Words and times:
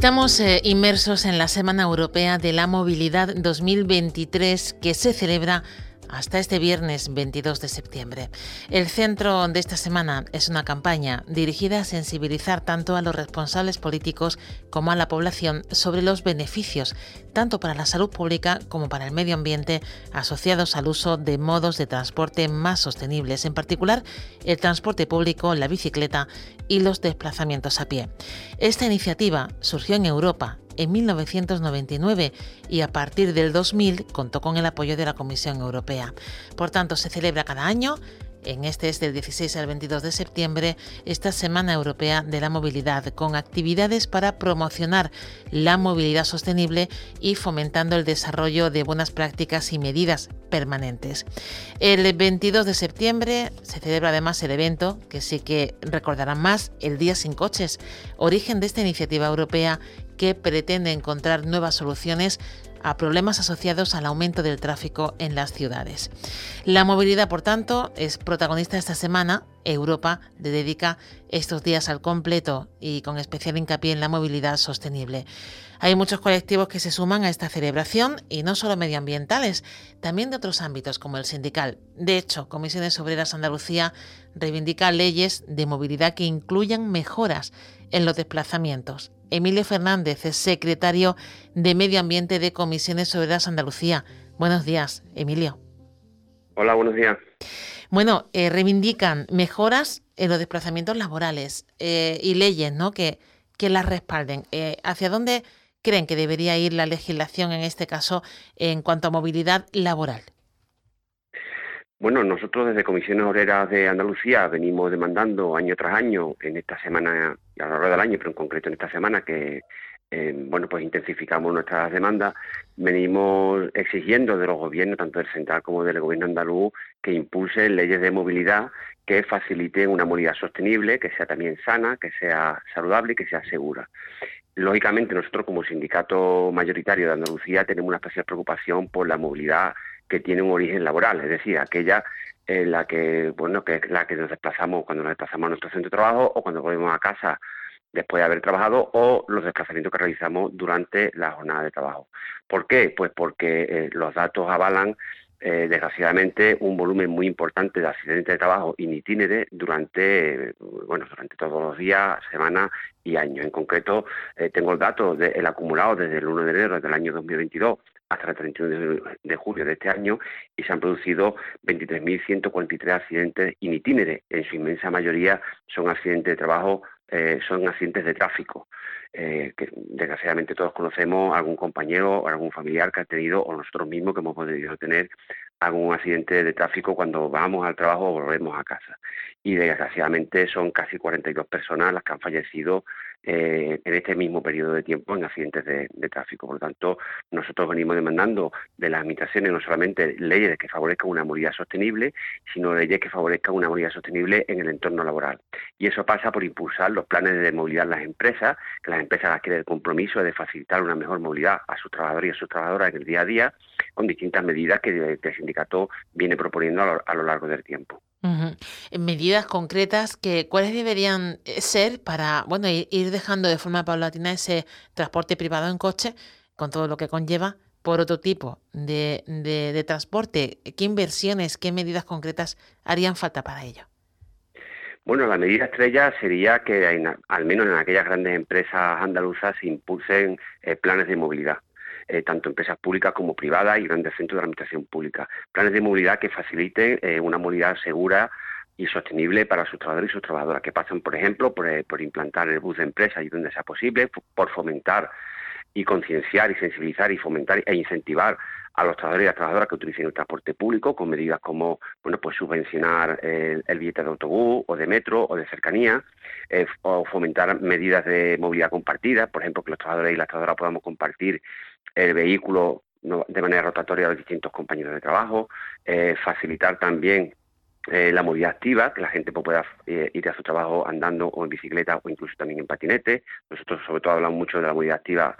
Estamos 0.00 0.40
eh, 0.40 0.62
inmersos 0.64 1.26
en 1.26 1.36
la 1.36 1.46
Semana 1.46 1.82
Europea 1.82 2.38
de 2.38 2.54
la 2.54 2.66
Movilidad 2.66 3.34
2023 3.36 4.76
que 4.80 4.94
se 4.94 5.12
celebra 5.12 5.62
hasta 6.12 6.38
este 6.38 6.58
viernes 6.58 7.12
22 7.12 7.60
de 7.60 7.68
septiembre. 7.68 8.30
El 8.68 8.88
centro 8.88 9.46
de 9.48 9.60
esta 9.60 9.76
semana 9.76 10.24
es 10.32 10.48
una 10.48 10.64
campaña 10.64 11.24
dirigida 11.26 11.80
a 11.80 11.84
sensibilizar 11.84 12.60
tanto 12.60 12.96
a 12.96 13.02
los 13.02 13.14
responsables 13.14 13.78
políticos 13.78 14.38
como 14.70 14.90
a 14.90 14.96
la 14.96 15.08
población 15.08 15.64
sobre 15.70 16.02
los 16.02 16.24
beneficios, 16.24 16.94
tanto 17.32 17.60
para 17.60 17.74
la 17.74 17.86
salud 17.86 18.10
pública 18.10 18.60
como 18.68 18.88
para 18.88 19.06
el 19.06 19.12
medio 19.12 19.34
ambiente, 19.34 19.82
asociados 20.12 20.76
al 20.76 20.88
uso 20.88 21.16
de 21.16 21.38
modos 21.38 21.78
de 21.78 21.86
transporte 21.86 22.48
más 22.48 22.80
sostenibles, 22.80 23.44
en 23.44 23.54
particular 23.54 24.02
el 24.44 24.58
transporte 24.58 25.06
público, 25.06 25.54
la 25.54 25.68
bicicleta 25.68 26.28
y 26.68 26.80
los 26.80 27.00
desplazamientos 27.00 27.80
a 27.80 27.86
pie. 27.86 28.08
Esta 28.58 28.86
iniciativa 28.86 29.48
surgió 29.60 29.96
en 29.96 30.06
Europa 30.06 30.58
en 30.76 30.92
1999 30.92 32.32
y 32.68 32.80
a 32.80 32.92
partir 32.92 33.34
del 33.34 33.52
2000 33.52 34.06
contó 34.06 34.40
con 34.40 34.56
el 34.56 34.66
apoyo 34.66 34.96
de 34.96 35.04
la 35.04 35.14
Comisión 35.14 35.60
Europea. 35.60 36.14
Por 36.56 36.70
tanto, 36.70 36.96
se 36.96 37.10
celebra 37.10 37.44
cada 37.44 37.66
año 37.66 37.96
en 38.44 38.64
este 38.64 38.88
es 38.88 39.00
del 39.00 39.12
16 39.12 39.54
al 39.56 39.66
22 39.66 40.02
de 40.02 40.12
septiembre 40.12 40.76
esta 41.04 41.30
Semana 41.30 41.74
Europea 41.74 42.22
de 42.22 42.40
la 42.40 42.48
Movilidad, 42.48 43.04
con 43.14 43.36
actividades 43.36 44.06
para 44.06 44.38
promocionar 44.38 45.10
la 45.50 45.76
movilidad 45.76 46.24
sostenible 46.24 46.88
y 47.20 47.34
fomentando 47.34 47.96
el 47.96 48.04
desarrollo 48.04 48.70
de 48.70 48.82
buenas 48.82 49.10
prácticas 49.10 49.72
y 49.72 49.78
medidas 49.78 50.30
permanentes. 50.48 51.26
El 51.80 52.10
22 52.14 52.64
de 52.64 52.74
septiembre 52.74 53.52
se 53.62 53.78
celebra 53.78 54.08
además 54.08 54.42
el 54.42 54.52
evento, 54.52 54.98
que 55.10 55.20
sí 55.20 55.40
que 55.40 55.74
recordarán 55.82 56.40
más, 56.40 56.72
el 56.80 56.96
Día 56.96 57.14
sin 57.14 57.34
Coches, 57.34 57.78
origen 58.16 58.60
de 58.60 58.66
esta 58.66 58.80
iniciativa 58.80 59.26
europea 59.26 59.80
que 60.20 60.34
pretende 60.34 60.92
encontrar 60.92 61.46
nuevas 61.46 61.76
soluciones 61.76 62.40
a 62.82 62.98
problemas 62.98 63.40
asociados 63.40 63.94
al 63.94 64.04
aumento 64.04 64.42
del 64.42 64.60
tráfico 64.60 65.14
en 65.18 65.34
las 65.34 65.50
ciudades. 65.50 66.10
La 66.66 66.84
movilidad, 66.84 67.26
por 67.30 67.40
tanto, 67.40 67.90
es 67.96 68.18
protagonista 68.18 68.76
esta 68.76 68.94
semana. 68.94 69.46
Europa 69.64 70.20
dedica 70.38 70.98
estos 71.30 71.62
días 71.62 71.88
al 71.88 72.02
completo 72.02 72.68
y 72.80 73.00
con 73.00 73.16
especial 73.16 73.56
hincapié 73.56 73.92
en 73.92 74.00
la 74.00 74.10
movilidad 74.10 74.58
sostenible. 74.58 75.24
Hay 75.78 75.96
muchos 75.96 76.20
colectivos 76.20 76.68
que 76.68 76.80
se 76.80 76.90
suman 76.90 77.24
a 77.24 77.30
esta 77.30 77.48
celebración 77.48 78.20
y 78.28 78.42
no 78.42 78.56
solo 78.56 78.76
medioambientales, 78.76 79.64
también 80.00 80.28
de 80.28 80.36
otros 80.36 80.60
ámbitos 80.60 80.98
como 80.98 81.16
el 81.16 81.24
sindical. 81.24 81.78
De 81.96 82.18
hecho, 82.18 82.50
Comisiones 82.50 83.00
Obreras 83.00 83.32
Andalucía 83.32 83.94
reivindica 84.34 84.92
leyes 84.92 85.44
de 85.48 85.64
movilidad 85.64 86.12
que 86.12 86.24
incluyan 86.24 86.90
mejoras 86.90 87.54
en 87.90 88.04
los 88.04 88.16
desplazamientos. 88.16 89.12
Emilio 89.30 89.64
Fernández 89.64 90.24
es 90.26 90.36
secretario 90.36 91.16
de 91.54 91.74
Medio 91.74 92.00
Ambiente 92.00 92.38
de 92.38 92.52
Comisiones 92.52 93.14
Obreras 93.14 93.48
Andalucía. 93.48 94.04
Buenos 94.38 94.64
días, 94.64 95.04
Emilio. 95.14 95.58
Hola, 96.56 96.74
buenos 96.74 96.94
días. 96.94 97.16
Bueno, 97.90 98.28
eh, 98.32 98.50
reivindican 98.50 99.26
mejoras 99.30 100.02
en 100.16 100.28
los 100.28 100.38
desplazamientos 100.38 100.96
laborales 100.96 101.66
eh, 101.78 102.18
y 102.22 102.34
leyes 102.34 102.72
¿no? 102.72 102.90
que, 102.92 103.18
que 103.56 103.68
las 103.68 103.86
respalden. 103.86 104.44
Eh, 104.52 104.76
¿Hacia 104.84 105.08
dónde 105.08 105.44
creen 105.82 106.06
que 106.06 106.16
debería 106.16 106.58
ir 106.58 106.72
la 106.72 106.86
legislación 106.86 107.52
en 107.52 107.62
este 107.62 107.86
caso 107.86 108.22
en 108.56 108.82
cuanto 108.82 109.08
a 109.08 109.10
movilidad 109.10 109.66
laboral? 109.72 110.22
Bueno, 112.00 112.24
nosotros 112.24 112.68
desde 112.68 112.82
Comisiones 112.82 113.26
Obreras 113.26 113.68
de 113.68 113.86
Andalucía 113.86 114.48
venimos 114.48 114.90
demandando 114.90 115.54
año 115.54 115.76
tras 115.76 115.94
año 115.94 116.34
en 116.40 116.56
esta 116.56 116.80
semana, 116.80 117.36
a 117.58 117.64
lo 117.66 117.70
largo 117.72 117.90
del 117.90 118.00
año, 118.00 118.16
pero 118.16 118.30
en 118.30 118.36
concreto 118.36 118.70
en 118.70 118.72
esta 118.72 118.90
semana, 118.90 119.20
que 119.20 119.60
eh, 120.10 120.34
bueno, 120.34 120.66
pues 120.66 120.82
intensificamos 120.82 121.52
nuestras 121.52 121.92
demandas, 121.92 122.32
venimos 122.76 123.68
exigiendo 123.74 124.38
de 124.38 124.46
los 124.46 124.56
gobiernos, 124.56 124.96
tanto 124.96 125.18
del 125.18 125.30
central 125.30 125.60
como 125.62 125.84
del 125.84 126.00
gobierno 126.00 126.24
andaluz, 126.24 126.72
que 127.02 127.12
impulsen 127.12 127.76
leyes 127.76 128.00
de 128.00 128.10
movilidad 128.10 128.70
que 129.04 129.22
faciliten 129.22 129.90
una 129.90 130.06
movilidad 130.06 130.34
sostenible, 130.34 130.98
que 130.98 131.10
sea 131.10 131.26
también 131.26 131.58
sana, 131.66 131.98
que 132.00 132.12
sea 132.12 132.62
saludable 132.72 133.12
y 133.12 133.16
que 133.16 133.26
sea 133.26 133.44
segura. 133.44 133.90
Lógicamente, 134.54 135.14
nosotros 135.14 135.44
como 135.44 135.64
sindicato 135.64 136.50
mayoritario 136.50 137.08
de 137.08 137.12
Andalucía 137.12 137.64
tenemos 137.64 137.88
una 137.88 137.98
especial 137.98 138.24
preocupación 138.24 138.88
por 138.88 139.06
la 139.06 139.18
movilidad 139.18 139.74
que 140.10 140.20
tiene 140.20 140.42
un 140.42 140.50
origen 140.50 140.84
laboral, 140.84 141.20
es 141.20 141.30
decir, 141.30 141.58
aquella 141.58 142.04
en 142.46 142.72
la 142.72 142.84
que, 142.84 143.30
bueno, 143.30 143.64
que 143.64 143.80
la 143.88 144.06
que 144.06 144.16
nos 144.16 144.28
desplazamos 144.28 144.84
cuando 144.84 145.04
nos 145.04 145.12
desplazamos 145.12 145.46
a 145.46 145.50
nuestro 145.50 145.70
centro 145.70 145.88
de 145.88 145.96
trabajo 145.96 146.32
o 146.34 146.42
cuando 146.42 146.60
volvemos 146.60 146.92
a 146.92 146.98
casa 146.98 147.40
después 147.92 148.20
de 148.20 148.24
haber 148.24 148.40
trabajado 148.40 148.90
o 148.92 149.24
los 149.28 149.44
desplazamientos 149.44 149.92
que 149.92 149.98
realizamos 149.98 150.50
durante 150.54 151.10
la 151.14 151.30
jornada 151.32 151.62
de 151.62 151.70
trabajo. 151.70 152.08
¿Por 152.46 152.66
qué? 152.66 152.92
Pues 152.96 153.12
porque 153.14 153.62
eh, 153.62 153.90
los 153.92 154.12
datos 154.14 154.48
avalan 154.50 154.96
eh, 155.40 155.68
desgraciadamente 155.68 156.56
un 156.60 156.76
volumen 156.76 157.10
muy 157.10 157.26
importante 157.26 157.80
de 157.80 157.86
accidentes 157.86 158.34
de 158.34 158.38
trabajo 158.38 158.74
in 158.78 158.92
itinere 158.92 159.46
durante 159.50 160.54
bueno 160.58 161.06
durante 161.08 161.36
todos 161.36 161.62
los 161.62 161.78
días, 161.78 162.18
semanas 162.30 162.70
y 163.04 163.16
años. 163.16 163.44
En 163.44 163.50
concreto, 163.50 164.04
eh, 164.36 164.50
tengo 164.50 164.72
el 164.72 164.78
dato 164.78 165.14
del 165.14 165.46
acumulado 165.46 165.96
desde 165.96 166.18
el 166.18 166.26
1 166.26 166.44
de 166.44 166.50
enero 166.50 166.80
del 166.80 166.92
año 166.92 167.12
2022 167.12 167.78
hasta 168.10 168.28
el 168.30 168.36
31 168.36 169.00
de 169.22 169.36
julio 169.36 169.64
de 169.64 169.72
este 169.72 169.88
año 169.88 170.18
y 170.56 170.62
se 170.62 170.72
han 170.72 170.80
producido 170.80 171.36
23.143 171.64 172.90
accidentes 172.92 173.54
in 173.60 173.72
itinere. 173.72 174.24
En 174.28 174.44
su 174.44 174.56
inmensa 174.56 174.90
mayoría 174.90 175.40
son 175.68 175.88
accidentes 175.88 176.32
de 176.32 176.36
trabajo, 176.36 176.82
eh, 177.08 177.38
son 177.46 177.66
accidentes 177.68 178.04
de 178.04 178.14
tráfico. 178.14 178.68
Eh, 179.12 179.52
que 179.56 179.68
desgraciadamente 179.74 180.54
todos 180.54 180.72
conocemos 180.72 181.36
algún 181.36 181.56
compañero 181.56 182.20
o 182.20 182.28
algún 182.28 182.52
familiar 182.52 182.92
que 182.92 183.00
ha 183.00 183.04
tenido 183.04 183.42
o 183.42 183.56
nosotros 183.56 183.88
mismos 183.88 184.14
que 184.14 184.20
hemos 184.20 184.36
podido 184.36 184.76
tener 184.76 185.10
algún 185.58 185.92
accidente 185.92 186.44
de 186.44 186.52
tráfico 186.52 186.94
cuando 186.94 187.28
vamos 187.28 187.66
al 187.66 187.74
trabajo 187.74 188.10
o 188.10 188.12
volvemos 188.12 188.56
a 188.56 188.62
casa. 188.62 188.98
Y 189.42 189.56
desgraciadamente 189.56 190.46
son 190.46 190.70
casi 190.70 190.96
42 190.96 191.44
personas 191.48 191.92
las 191.92 192.04
que 192.04 192.12
han 192.12 192.20
fallecido 192.20 192.84
eh, 193.22 193.80
en 193.84 193.94
este 193.94 194.14
mismo 194.14 194.42
periodo 194.42 194.72
de 194.72 194.82
tiempo 194.82 195.14
en 195.14 195.24
accidentes 195.24 195.64
de, 195.64 196.08
tráfico. 196.08 196.46
Por 196.46 196.56
lo 196.56 196.60
tanto, 196.60 196.98
nosotros 197.30 197.68
venimos 197.68 197.94
demandando 197.94 198.52
de 198.76 198.88
las 198.88 199.00
administraciones 199.00 199.52
no 199.52 199.60
solamente 199.60 200.16
leyes 200.18 200.56
que 200.58 200.68
favorezcan 200.68 201.10
una 201.10 201.24
movilidad 201.24 201.52
sostenible, 201.52 202.14
sino 202.52 202.74
leyes 202.74 202.98
que 202.98 203.10
favorezcan 203.10 203.54
una 203.54 203.68
movilidad 203.68 203.90
sostenible 203.90 204.44
en 204.48 204.60
el 204.60 204.68
entorno 204.70 205.04
laboral. 205.04 205.40
Y 205.78 205.86
eso 205.86 206.04
pasa 206.04 206.32
por 206.32 206.44
impulsar 206.44 206.90
los 206.90 207.06
planes 207.06 207.40
de 207.40 207.52
movilidad 207.52 207.84
en 207.84 207.90
las 207.90 208.02
empresas, 208.02 208.56
que 208.82 208.90
las 208.90 209.00
empresas 209.00 209.36
adquieren 209.36 209.60
el 209.60 209.64
compromiso 209.64 210.22
de 210.22 210.32
facilitar 210.32 210.82
una 210.82 210.94
mejor 210.94 211.20
movilidad 211.20 211.60
a 211.68 211.76
sus 211.76 211.90
trabajadores 211.90 212.28
y 212.28 212.36
a 212.36 212.38
sus 212.38 212.48
trabajadoras 212.48 212.90
en 212.90 212.96
el 212.96 213.04
día 213.04 213.20
a 213.20 213.24
día, 213.24 213.54
con 213.94 214.06
distintas 214.06 214.42
medidas 214.42 214.80
que 214.80 215.18
el 215.22 215.34
sindicato 215.36 215.90
viene 216.14 216.36
proponiendo 216.36 217.02
a 217.04 217.14
lo 217.14 217.22
largo 217.22 217.46
del 217.46 217.62
tiempo. 217.62 218.02
Medidas 218.98 219.46
concretas 219.46 220.16
que 220.16 220.46
cuáles 220.48 220.74
deberían 220.74 221.38
eh, 221.46 221.60
ser 221.62 222.02
para 222.02 222.44
bueno 222.46 222.68
ir 222.68 223.10
dejando 223.10 223.48
de 223.48 223.56
forma 223.56 223.84
paulatina 223.84 224.32
ese 224.32 224.66
transporte 224.92 225.36
privado 225.36 225.70
en 225.70 225.78
coche 225.78 226.14
con 226.54 226.70
todo 226.70 226.86
lo 226.86 226.98
que 226.98 227.08
conlleva 227.08 227.56
por 227.82 227.98
otro 227.98 228.20
tipo 228.20 228.58
de, 228.74 229.24
de, 229.26 229.84
transporte. 229.84 230.58
¿Qué 230.76 230.84
inversiones, 230.84 231.56
qué 231.56 231.72
medidas 231.72 232.04
concretas 232.04 232.58
harían 232.84 233.16
falta 233.16 233.42
para 233.42 233.64
ello? 233.64 233.84
Bueno, 235.06 235.26
la 235.26 235.38
medida 235.38 235.64
estrella 235.64 236.12
sería 236.20 236.58
que 236.58 236.86
al 237.28 237.44
menos 237.46 237.66
en 237.66 237.72
aquellas 237.72 238.04
grandes 238.04 238.36
empresas 238.36 239.00
andaluzas 239.00 239.56
se 239.58 239.66
impulsen 239.66 240.38
eh, 240.60 240.76
planes 240.76 241.08
de 241.08 241.16
movilidad 241.16 241.58
eh, 242.10 242.22
tanto 242.22 242.48
empresas 242.48 242.78
públicas 242.78 243.12
como 243.12 243.34
privadas 243.34 243.78
y 243.78 243.84
grandes 243.84 244.14
centros 244.16 244.38
de 244.38 244.42
administración 244.42 244.84
pública. 244.84 245.28
Planes 245.52 245.72
de 245.72 245.80
movilidad 245.80 246.18
que 246.18 246.28
faciliten 246.28 246.98
eh, 247.02 247.20
una 247.20 247.38
movilidad 247.38 247.76
segura 247.76 248.30
y 248.76 248.86
sostenible 248.86 249.46
para 249.46 249.66
sus 249.66 249.78
trabajadores 249.78 250.10
y 250.10 250.12
sus 250.14 250.22
trabajadoras, 250.22 250.62
que 250.62 250.72
pasen, 250.72 251.00
por 251.00 251.14
ejemplo, 251.14 251.54
por, 251.54 251.68
eh, 251.68 251.84
por 251.84 252.00
implantar 252.00 252.48
el 252.48 252.60
bus 252.60 252.78
de 252.78 252.84
empresa 252.84 253.22
y 253.22 253.28
donde 253.28 253.52
sea 253.52 253.62
posible, 253.62 254.10
por 254.34 254.50
fomentar 254.50 255.10
y 255.74 255.84
concienciar 255.84 256.50
y 256.50 256.54
sensibilizar 256.56 257.12
y 257.12 257.18
fomentar 257.18 257.62
e 257.64 257.74
incentivar 257.74 258.38
a 258.74 258.84
los 258.84 258.96
trabajadores 258.96 259.24
y 259.24 259.26
las 259.26 259.34
trabajadoras 259.34 259.68
que 259.68 259.74
utilicen 259.74 260.06
el 260.06 260.12
transporte 260.12 260.54
público 260.54 260.94
con 260.94 261.10
medidas 261.10 261.40
como 261.40 261.80
bueno 262.02 262.18
pues 262.18 262.36
subvencionar 262.36 263.18
el, 263.22 263.78
billete 263.78 264.02
de 264.02 264.08
autobús 264.08 264.64
o 264.66 264.76
de 264.76 264.86
metro 264.86 265.26
o 265.28 265.36
de 265.36 265.46
cercanía 265.48 266.02
eh, 266.48 266.66
o 266.82 267.04
fomentar 267.04 267.60
medidas 267.60 268.04
de 268.04 268.36
movilidad 268.38 268.70
compartida, 268.70 269.26
por 269.26 269.42
ejemplo 269.42 269.62
que 269.62 269.70
los 269.70 269.78
trabajadores 269.78 270.14
y 270.14 270.16
las 270.16 270.28
trabajadoras 270.28 270.56
podamos 270.56 270.82
compartir 270.82 271.42
el 271.94 272.14
vehículo 272.14 272.84
de 273.02 273.42
manera 273.42 273.62
rotatoria 273.62 274.06
a 274.06 274.08
los 274.10 274.18
distintos 274.18 274.52
compañeros 274.52 274.92
de 274.92 275.00
trabajo, 275.00 275.48
eh, 275.84 276.14
facilitar 276.22 276.78
también 276.78 277.34
eh, 277.90 278.12
la 278.12 278.22
movilidad 278.22 278.50
activa, 278.50 278.92
que 278.92 279.00
la 279.00 279.08
gente 279.08 279.32
pues, 279.32 279.44
pueda 279.44 279.64
eh, 279.86 280.10
ir 280.12 280.28
a 280.28 280.34
su 280.34 280.42
trabajo 280.42 280.86
andando 280.86 281.28
o 281.28 281.44
en 281.44 281.48
bicicleta 281.48 281.98
o 282.02 282.10
incluso 282.10 282.34
también 282.36 282.60
en 282.60 282.66
patinete. 282.66 283.24
Nosotros 283.48 283.80
sobre 283.86 284.02
todo 284.02 284.14
hablamos 284.14 284.36
mucho 284.36 284.58
de 284.60 284.66
la 284.66 284.74
movilidad 284.74 284.98
activa 284.98 285.34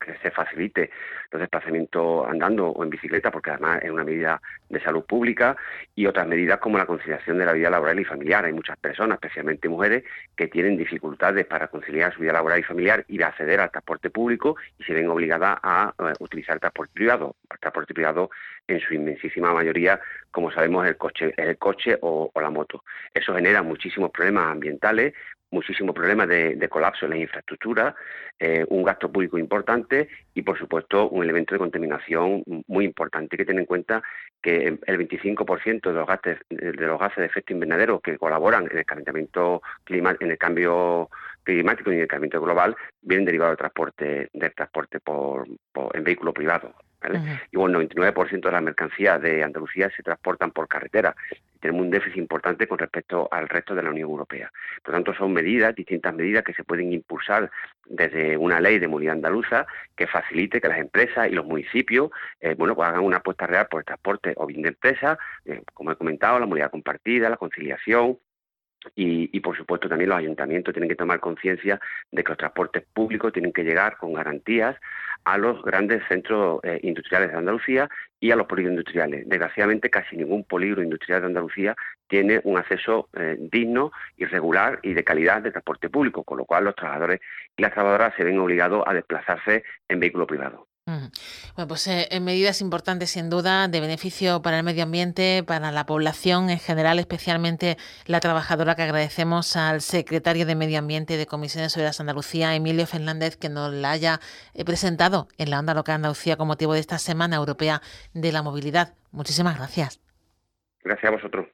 que 0.00 0.14
se 0.22 0.30
facilite 0.30 0.90
los 1.30 1.40
desplazamientos 1.40 2.26
andando 2.28 2.68
o 2.68 2.82
en 2.82 2.90
bicicleta, 2.90 3.30
porque 3.30 3.50
además 3.50 3.80
es 3.82 3.90
una 3.90 4.04
medida 4.04 4.40
de 4.68 4.80
salud 4.80 5.04
pública, 5.04 5.56
y 5.94 6.06
otras 6.06 6.26
medidas 6.26 6.58
como 6.58 6.78
la 6.78 6.86
conciliación 6.86 7.38
de 7.38 7.46
la 7.46 7.52
vida 7.52 7.70
laboral 7.70 7.98
y 8.00 8.04
familiar. 8.04 8.44
Hay 8.44 8.52
muchas 8.52 8.78
personas, 8.78 9.16
especialmente 9.16 9.68
mujeres, 9.68 10.04
que 10.36 10.48
tienen 10.48 10.76
dificultades 10.76 11.46
para 11.46 11.68
conciliar 11.68 12.14
su 12.14 12.20
vida 12.20 12.32
laboral 12.32 12.60
y 12.60 12.62
familiar 12.62 13.04
y 13.08 13.20
acceder 13.22 13.60
al 13.60 13.70
transporte 13.70 14.10
público 14.10 14.56
y 14.78 14.84
se 14.84 14.94
ven 14.94 15.08
obligadas 15.08 15.58
a 15.62 15.94
eh, 15.98 16.12
utilizar 16.20 16.58
transporte 16.58 16.92
privado. 16.94 17.36
El 17.50 17.58
transporte 17.58 17.94
privado, 17.94 18.30
en 18.66 18.80
su 18.80 18.94
inmensísima 18.94 19.52
mayoría, 19.52 20.00
como 20.30 20.50
sabemos, 20.50 20.86
el 20.86 20.96
coche, 20.96 21.32
el 21.36 21.58
coche 21.58 21.98
o 22.00 22.30
la 22.40 22.50
moto. 22.50 22.84
Eso 23.12 23.34
genera 23.34 23.62
muchísimos 23.62 24.10
problemas 24.10 24.46
ambientales, 24.46 25.14
muchísimos 25.52 25.94
problemas 25.94 26.28
de, 26.28 26.68
colapso 26.68 27.04
en 27.04 27.10
las 27.10 27.20
infraestructuras, 27.20 27.94
eh, 28.38 28.64
un 28.68 28.82
gasto 28.82 29.12
público 29.12 29.38
importante 29.38 30.08
y, 30.34 30.42
por 30.42 30.58
supuesto, 30.58 31.08
un 31.10 31.22
elemento 31.22 31.54
de 31.54 31.58
contaminación 31.58 32.42
muy 32.66 32.84
importante. 32.84 33.34
Hay 33.34 33.38
que 33.38 33.44
tener 33.44 33.60
en 33.60 33.66
cuenta 33.66 34.02
que 34.42 34.66
el 34.66 34.98
25% 35.08 35.82
de 35.82 35.92
los, 35.92 36.06
gases, 36.06 36.38
de 36.48 36.72
los 36.72 36.98
gases 36.98 37.18
de 37.18 37.26
efecto 37.26 37.52
invernadero 37.52 38.00
que 38.00 38.18
colaboran 38.18 38.66
en 38.70 38.78
el 38.78 38.84
calentamiento 38.84 39.62
climático, 39.84 40.24
en 40.24 40.30
el 40.32 40.38
cambio 40.38 41.10
climático 41.44 41.90
y 41.90 41.96
en 41.96 42.00
el 42.02 42.08
calentamiento 42.08 42.40
global 42.40 42.76
vienen 43.02 43.26
derivados 43.26 43.52
del 43.52 43.58
transporte, 43.58 44.30
del 44.32 44.54
transporte 44.54 45.00
por, 45.00 45.46
en 45.94 46.04
vehículo 46.04 46.32
privado. 46.32 46.74
Y 47.50 47.56
bueno, 47.56 47.80
el 47.80 47.88
99% 47.88 48.40
de 48.40 48.52
las 48.52 48.62
mercancías 48.62 49.20
de 49.20 49.42
Andalucía 49.42 49.90
se 49.96 50.02
transportan 50.02 50.52
por 50.52 50.68
carretera. 50.68 51.14
Tenemos 51.62 51.84
un 51.84 51.90
déficit 51.90 52.18
importante 52.18 52.66
con 52.66 52.76
respecto 52.76 53.28
al 53.30 53.48
resto 53.48 53.74
de 53.74 53.84
la 53.84 53.90
Unión 53.90 54.10
Europea. 54.10 54.52
Por 54.82 54.92
lo 54.92 54.96
tanto, 54.98 55.14
son 55.14 55.32
medidas, 55.32 55.74
distintas 55.74 56.12
medidas 56.12 56.42
que 56.42 56.52
se 56.52 56.64
pueden 56.64 56.92
impulsar 56.92 57.50
desde 57.86 58.36
una 58.36 58.60
ley 58.60 58.80
de 58.80 58.88
movilidad 58.88 59.14
andaluza 59.14 59.66
que 59.96 60.08
facilite 60.08 60.60
que 60.60 60.68
las 60.68 60.78
empresas 60.78 61.28
y 61.28 61.34
los 61.34 61.46
municipios 61.46 62.10
eh, 62.40 62.54
bueno, 62.58 62.74
pues 62.74 62.88
hagan 62.88 63.04
una 63.04 63.18
apuesta 63.18 63.46
real 63.46 63.68
por 63.70 63.80
el 63.80 63.84
transporte 63.84 64.34
o 64.36 64.46
bien 64.46 64.62
de 64.62 64.70
empresas, 64.70 65.18
eh, 65.44 65.62
como 65.72 65.92
he 65.92 65.96
comentado, 65.96 66.40
la 66.40 66.46
movilidad 66.46 66.70
compartida, 66.70 67.30
la 67.30 67.36
conciliación, 67.36 68.18
y, 68.94 69.40
por 69.40 69.56
supuesto 69.56 69.88
también 69.88 70.10
los 70.10 70.18
ayuntamientos 70.18 70.72
tienen 70.72 70.88
que 70.88 70.96
tomar 70.96 71.20
conciencia 71.20 71.80
de 72.10 72.24
que 72.24 72.30
los 72.30 72.38
transportes 72.38 72.84
públicos 72.92 73.32
tienen 73.32 73.52
que 73.52 73.64
llegar 73.64 73.96
con 73.96 74.12
garantías 74.12 74.76
a 75.24 75.38
los 75.38 75.62
grandes 75.62 76.02
centros 76.08 76.60
eh, 76.64 76.80
industriales 76.82 77.30
de 77.30 77.38
Andalucía 77.38 77.88
y 78.18 78.30
a 78.30 78.36
los 78.36 78.46
polígonos 78.46 78.78
industriales. 78.78 79.28
Desgraciadamente 79.28 79.90
casi 79.90 80.16
ningún 80.16 80.44
polígono 80.44 80.82
industrial 80.82 81.20
de 81.20 81.26
Andalucía 81.28 81.76
tiene 82.08 82.40
un 82.44 82.58
acceso 82.58 83.08
eh, 83.14 83.36
digno 83.38 83.92
y 84.16 84.24
regular 84.24 84.80
y 84.82 84.94
de 84.94 85.04
calidad 85.04 85.42
de 85.42 85.52
transporte 85.52 85.88
público, 85.88 86.24
con 86.24 86.38
lo 86.38 86.44
cual 86.44 86.64
los 86.64 86.74
trabajadores 86.74 87.20
y 87.56 87.62
las 87.62 87.72
trabajadoras 87.72 88.14
se 88.16 88.24
ven 88.24 88.38
obligados 88.38 88.82
a 88.86 88.94
desplazarse 88.94 89.64
en 89.88 90.00
vehículo 90.00 90.26
privado. 90.26 90.66
Bueno, 90.84 91.68
pues 91.68 91.86
eh, 91.86 92.08
en 92.10 92.24
medidas 92.24 92.60
importantes 92.60 93.10
sin 93.10 93.30
duda 93.30 93.68
de 93.68 93.80
beneficio 93.80 94.42
para 94.42 94.58
el 94.58 94.64
medio 94.64 94.82
ambiente, 94.82 95.44
para 95.46 95.70
la 95.70 95.86
población 95.86 96.50
en 96.50 96.58
general, 96.58 96.98
especialmente 96.98 97.76
la 98.06 98.18
trabajadora 98.18 98.74
que 98.74 98.82
agradecemos 98.82 99.56
al 99.56 99.80
secretario 99.80 100.44
de 100.44 100.56
Medio 100.56 100.80
Ambiente 100.80 101.16
de 101.16 101.26
Comisiones 101.26 101.76
Obreras 101.76 102.00
Andalucía, 102.00 102.54
Emilio 102.56 102.86
Fernández, 102.86 103.36
que 103.36 103.48
nos 103.48 103.72
la 103.72 103.92
haya 103.92 104.18
eh, 104.54 104.64
presentado 104.64 105.28
en 105.38 105.50
la 105.50 105.60
onda 105.60 105.74
local 105.74 105.96
Andalucía 105.96 106.36
con 106.36 106.48
motivo 106.48 106.74
de 106.74 106.80
esta 106.80 106.98
Semana 106.98 107.36
Europea 107.36 107.80
de 108.12 108.32
la 108.32 108.42
Movilidad. 108.42 108.94
Muchísimas 109.12 109.56
gracias. 109.56 110.00
Gracias 110.82 111.12
a 111.12 111.14
vosotros. 111.14 111.46